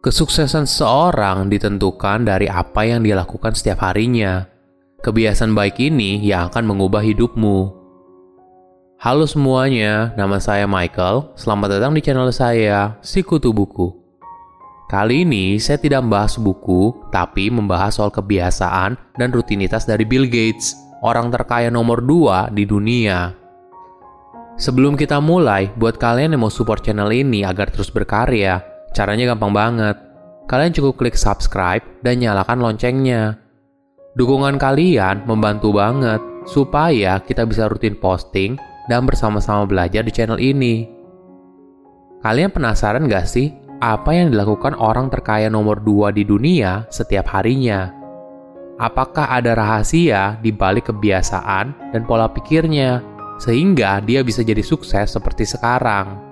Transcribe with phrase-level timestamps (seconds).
[0.00, 4.48] Kesuksesan seseorang ditentukan dari apa yang dia lakukan setiap harinya.
[5.04, 7.68] Kebiasaan baik ini yang akan mengubah hidupmu.
[8.96, 11.36] Halo semuanya, nama saya Michael.
[11.36, 13.92] Selamat datang di channel saya, Sikutu Buku.
[14.88, 20.80] Kali ini saya tidak membahas buku, tapi membahas soal kebiasaan dan rutinitas dari Bill Gates,
[21.04, 23.36] orang terkaya nomor 2 di dunia.
[24.56, 29.54] Sebelum kita mulai, buat kalian yang mau support channel ini agar terus berkarya, Caranya gampang
[29.54, 29.96] banget.
[30.50, 33.38] Kalian cukup klik subscribe dan nyalakan loncengnya.
[34.18, 38.58] Dukungan kalian membantu banget supaya kita bisa rutin posting
[38.90, 40.90] dan bersama-sama belajar di channel ini.
[42.20, 47.94] Kalian penasaran gak sih apa yang dilakukan orang terkaya nomor 2 di dunia setiap harinya?
[48.76, 53.00] Apakah ada rahasia di balik kebiasaan dan pola pikirnya
[53.40, 56.29] sehingga dia bisa jadi sukses seperti sekarang?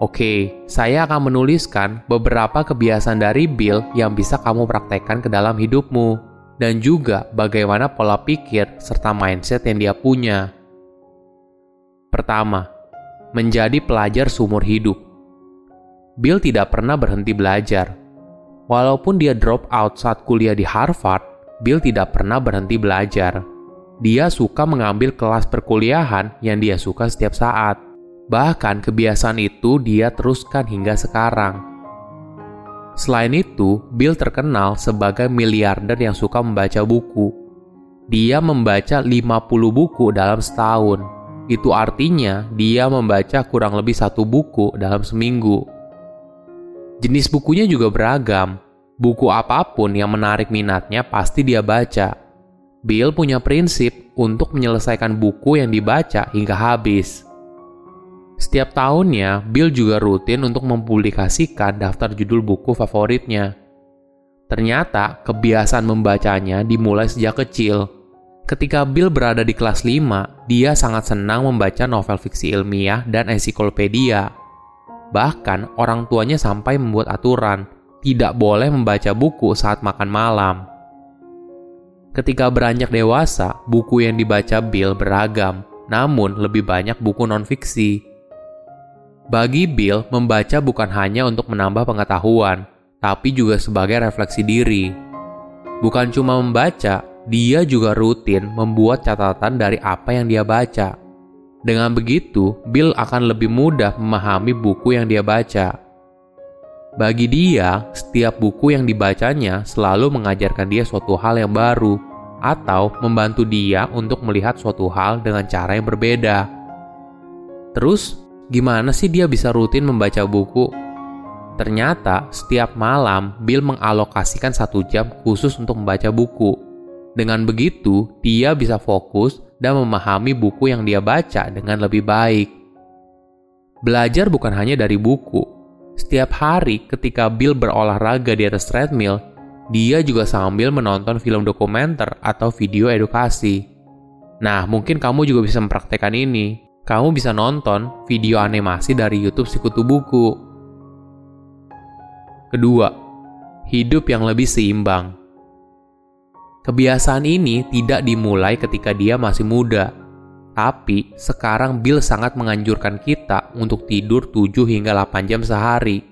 [0.00, 6.16] Oke, saya akan menuliskan beberapa kebiasaan dari Bill yang bisa kamu praktekkan ke dalam hidupmu,
[6.56, 10.56] dan juga bagaimana pola pikir serta mindset yang dia punya.
[12.08, 12.64] Pertama,
[13.36, 14.96] menjadi pelajar seumur hidup.
[16.16, 17.92] Bill tidak pernah berhenti belajar.
[18.72, 21.20] Walaupun dia drop out saat kuliah di Harvard,
[21.60, 23.44] Bill tidak pernah berhenti belajar.
[24.00, 27.89] Dia suka mengambil kelas perkuliahan yang dia suka setiap saat
[28.30, 31.66] Bahkan kebiasaan itu dia teruskan hingga sekarang.
[32.94, 37.34] Selain itu, Bill terkenal sebagai miliarder yang suka membaca buku.
[38.06, 41.02] Dia membaca 50 buku dalam setahun.
[41.50, 45.66] Itu artinya dia membaca kurang lebih satu buku dalam seminggu.
[47.02, 48.62] Jenis bukunya juga beragam.
[48.94, 52.14] Buku apa pun yang menarik minatnya pasti dia baca.
[52.86, 57.29] Bill punya prinsip untuk menyelesaikan buku yang dibaca hingga habis.
[58.40, 63.52] Setiap tahunnya, Bill juga rutin untuk mempublikasikan daftar judul buku favoritnya.
[64.48, 67.86] Ternyata, kebiasaan membacanya dimulai sejak kecil.
[68.48, 74.32] Ketika Bill berada di kelas 5, dia sangat senang membaca novel fiksi ilmiah dan ensiklopedia.
[75.12, 77.68] Bahkan, orang tuanya sampai membuat aturan,
[78.00, 80.56] tidak boleh membaca buku saat makan malam.
[82.16, 88.09] Ketika beranjak dewasa, buku yang dibaca Bill beragam, namun lebih banyak buku non-fiksi.
[89.30, 92.66] Bagi Bill, membaca bukan hanya untuk menambah pengetahuan,
[92.98, 94.90] tapi juga sebagai refleksi diri.
[95.78, 100.98] Bukan cuma membaca, dia juga rutin membuat catatan dari apa yang dia baca.
[101.62, 105.78] Dengan begitu, Bill akan lebih mudah memahami buku yang dia baca.
[106.98, 112.02] Bagi dia, setiap buku yang dibacanya selalu mengajarkan dia suatu hal yang baru
[112.42, 116.50] atau membantu dia untuk melihat suatu hal dengan cara yang berbeda.
[117.78, 118.18] Terus,
[118.50, 120.68] gimana sih dia bisa rutin membaca buku?
[121.56, 126.58] Ternyata setiap malam Bill mengalokasikan satu jam khusus untuk membaca buku.
[127.14, 132.48] Dengan begitu, dia bisa fokus dan memahami buku yang dia baca dengan lebih baik.
[133.84, 135.42] Belajar bukan hanya dari buku.
[136.00, 139.20] Setiap hari ketika Bill berolahraga di atas treadmill,
[139.68, 143.68] dia juga sambil menonton film dokumenter atau video edukasi.
[144.40, 149.84] Nah, mungkin kamu juga bisa mempraktekkan ini kamu bisa nonton video animasi dari YouTube Sikutu
[149.84, 150.34] Buku.
[152.50, 152.88] Kedua,
[153.68, 155.14] hidup yang lebih seimbang.
[156.66, 159.94] Kebiasaan ini tidak dimulai ketika dia masih muda,
[160.52, 166.04] tapi sekarang Bill sangat menganjurkan kita untuk tidur 7 hingga 8 jam sehari.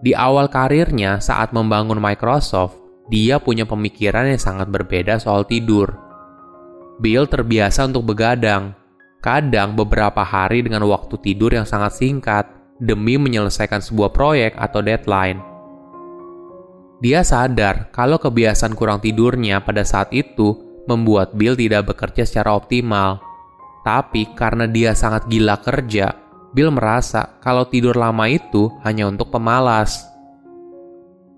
[0.00, 2.80] Di awal karirnya saat membangun Microsoft,
[3.12, 5.92] dia punya pemikiran yang sangat berbeda soal tidur.
[7.00, 8.76] Bill terbiasa untuk begadang,
[9.20, 12.48] Kadang beberapa hari dengan waktu tidur yang sangat singkat
[12.80, 15.36] demi menyelesaikan sebuah proyek atau deadline.
[17.04, 20.56] Dia sadar kalau kebiasaan kurang tidurnya pada saat itu
[20.88, 23.20] membuat Bill tidak bekerja secara optimal.
[23.84, 26.16] Tapi karena dia sangat gila kerja,
[26.56, 30.04] Bill merasa kalau tidur lama itu hanya untuk pemalas.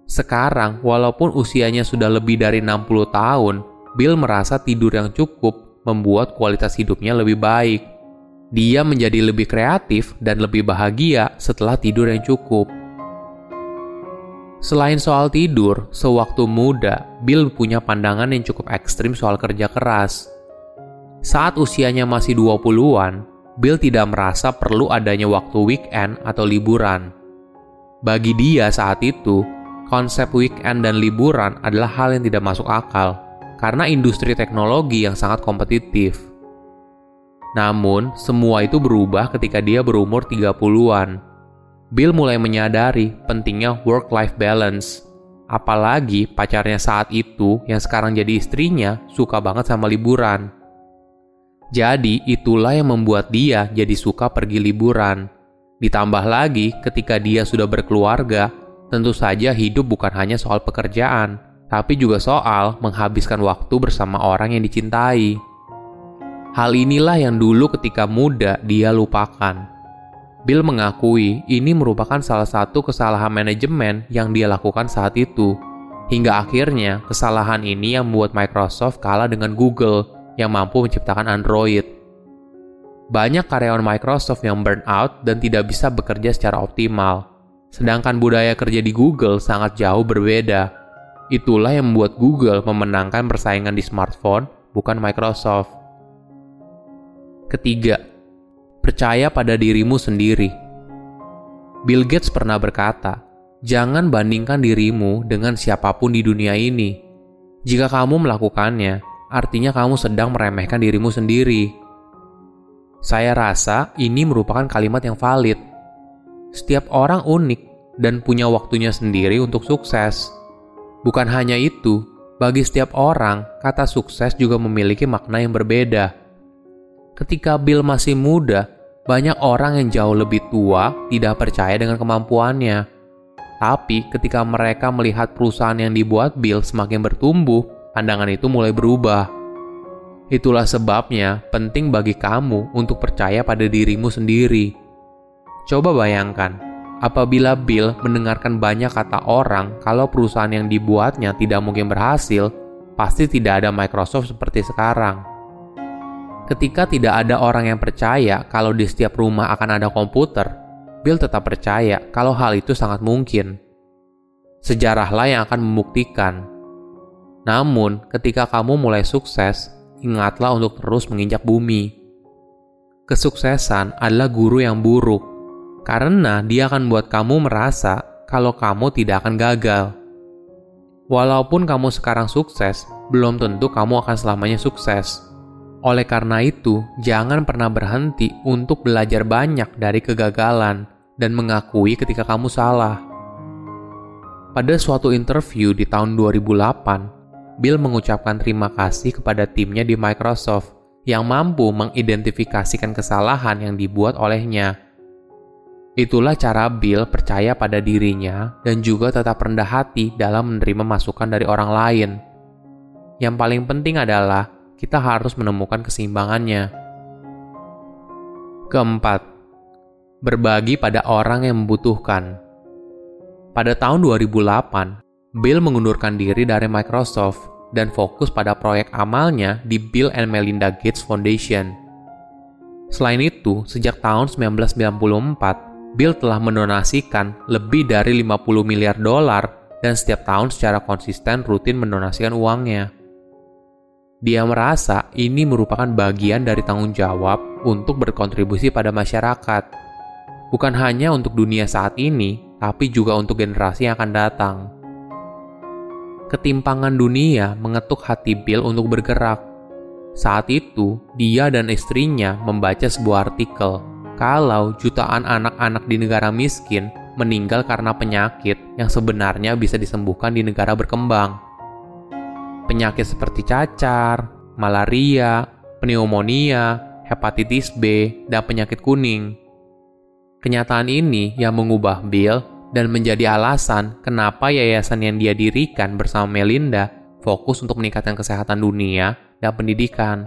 [0.07, 3.55] Sekarang, walaupun usianya sudah lebih dari 60 tahun,
[3.95, 7.83] Bill merasa tidur yang cukup membuat kualitas hidupnya lebih baik.
[8.53, 12.69] Dia menjadi lebih kreatif dan lebih bahagia setelah tidur yang cukup.
[14.63, 20.31] Selain soal tidur, sewaktu muda, Bill punya pandangan yang cukup ekstrim soal kerja keras.
[21.25, 23.27] Saat usianya masih 20-an,
[23.59, 27.11] Bill tidak merasa perlu adanya waktu weekend atau liburan.
[28.07, 29.43] Bagi dia saat itu,
[29.91, 33.32] konsep weekend dan liburan adalah hal yang tidak masuk akal
[33.63, 36.19] karena industri teknologi yang sangat kompetitif.
[37.55, 41.23] Namun, semua itu berubah ketika dia berumur 30-an.
[41.95, 45.07] Bill mulai menyadari pentingnya work-life balance.
[45.47, 50.51] Apalagi pacarnya saat itu yang sekarang jadi istrinya suka banget sama liburan.
[51.71, 55.29] Jadi itulah yang membuat dia jadi suka pergi liburan.
[55.79, 58.49] Ditambah lagi ketika dia sudah berkeluarga,
[58.89, 64.61] tentu saja hidup bukan hanya soal pekerjaan, tapi juga soal menghabiskan waktu bersama orang yang
[64.61, 65.41] dicintai.
[66.53, 69.73] Hal inilah yang dulu ketika muda dia lupakan.
[70.45, 75.57] Bill mengakui ini merupakan salah satu kesalahan manajemen yang dia lakukan saat itu.
[76.13, 80.05] Hingga akhirnya, kesalahan ini yang membuat Microsoft kalah dengan Google
[80.37, 81.89] yang mampu menciptakan Android.
[83.09, 87.33] Banyak karyawan Microsoft yang burn out dan tidak bisa bekerja secara optimal.
[87.73, 90.82] Sedangkan budaya kerja di Google sangat jauh berbeda.
[91.31, 95.71] Itulah yang membuat Google memenangkan persaingan di smartphone, bukan Microsoft.
[97.53, 98.01] Ketiga,
[98.83, 100.49] percaya pada dirimu sendiri.
[101.87, 103.23] Bill Gates pernah berkata,
[103.63, 106.99] "Jangan bandingkan dirimu dengan siapa pun di dunia ini.
[107.63, 111.71] Jika kamu melakukannya, artinya kamu sedang meremehkan dirimu sendiri."
[113.03, 115.59] Saya rasa ini merupakan kalimat yang valid.
[116.55, 117.61] Setiap orang unik
[117.99, 120.31] dan punya waktunya sendiri untuk sukses.
[121.03, 122.07] Bukan hanya itu,
[122.39, 126.15] bagi setiap orang, kata sukses juga memiliki makna yang berbeda.
[127.19, 128.71] Ketika Bill masih muda,
[129.03, 132.87] banyak orang yang jauh lebih tua tidak percaya dengan kemampuannya.
[133.59, 139.27] Tapi ketika mereka melihat perusahaan yang dibuat Bill semakin bertumbuh, pandangan itu mulai berubah.
[140.31, 144.75] Itulah sebabnya penting bagi kamu untuk percaya pada dirimu sendiri.
[145.67, 146.72] Coba bayangkan,
[147.03, 152.55] apabila Bill mendengarkan banyak kata orang kalau perusahaan yang dibuatnya tidak mungkin berhasil,
[152.95, 155.27] pasti tidak ada Microsoft seperti sekarang.
[156.47, 160.47] Ketika tidak ada orang yang percaya kalau di setiap rumah akan ada komputer,
[161.03, 163.59] Bill tetap percaya kalau hal itu sangat mungkin.
[164.63, 166.47] Sejarahlah yang akan membuktikan.
[167.43, 171.99] Namun, ketika kamu mulai sukses, ingatlah untuk terus menginjak bumi.
[173.03, 175.32] Kesuksesan adalah guru yang buruk,
[175.83, 179.85] karena dia akan membuat kamu merasa kalau kamu tidak akan gagal.
[181.11, 185.21] Walaupun kamu sekarang sukses, belum tentu kamu akan selamanya sukses.
[185.83, 190.89] Oleh karena itu, jangan pernah berhenti untuk belajar banyak dari kegagalan
[191.21, 193.03] dan mengakui ketika kamu salah.
[194.53, 200.75] Pada suatu interview di tahun 2008, Bill mengucapkan terima kasih kepada timnya di Microsoft
[201.07, 204.82] yang mampu mengidentifikasikan kesalahan yang dibuat olehnya.
[205.93, 211.45] Itulah cara Bill percaya pada dirinya dan juga tetap rendah hati dalam menerima masukan dari
[211.45, 212.11] orang lain.
[213.21, 214.49] Yang paling penting adalah
[214.81, 216.73] kita harus menemukan keseimbangannya.
[218.73, 219.21] Keempat,
[220.25, 222.41] berbagi pada orang yang membutuhkan.
[223.53, 230.09] Pada tahun 2008, Bill mengundurkan diri dari Microsoft dan fokus pada proyek amalnya di Bill
[230.17, 231.77] and Melinda Gates Foundation.
[232.89, 239.45] Selain itu, sejak tahun 1994, Bill telah mendonasikan lebih dari 50 miliar dolar
[239.85, 242.89] dan setiap tahun secara konsisten rutin mendonasikan uangnya.
[244.23, 249.63] Dia merasa ini merupakan bagian dari tanggung jawab untuk berkontribusi pada masyarakat,
[250.49, 254.57] bukan hanya untuk dunia saat ini, tapi juga untuk generasi yang akan datang.
[256.33, 259.45] Ketimpangan dunia mengetuk hati Bill untuk bergerak.
[260.17, 267.65] Saat itu, dia dan istrinya membaca sebuah artikel kalau jutaan anak-anak di negara miskin meninggal
[267.65, 271.53] karena penyakit yang sebenarnya bisa disembuhkan di negara berkembang
[272.73, 275.45] penyakit seperti cacar, malaria,
[275.85, 279.37] pneumonia, hepatitis B, dan penyakit kuning.
[280.41, 282.43] Kenyataan ini yang mengubah Bill
[282.75, 286.91] dan menjadi alasan kenapa yayasan yang dia dirikan bersama Melinda
[287.23, 290.27] fokus untuk meningkatkan kesehatan dunia dan pendidikan.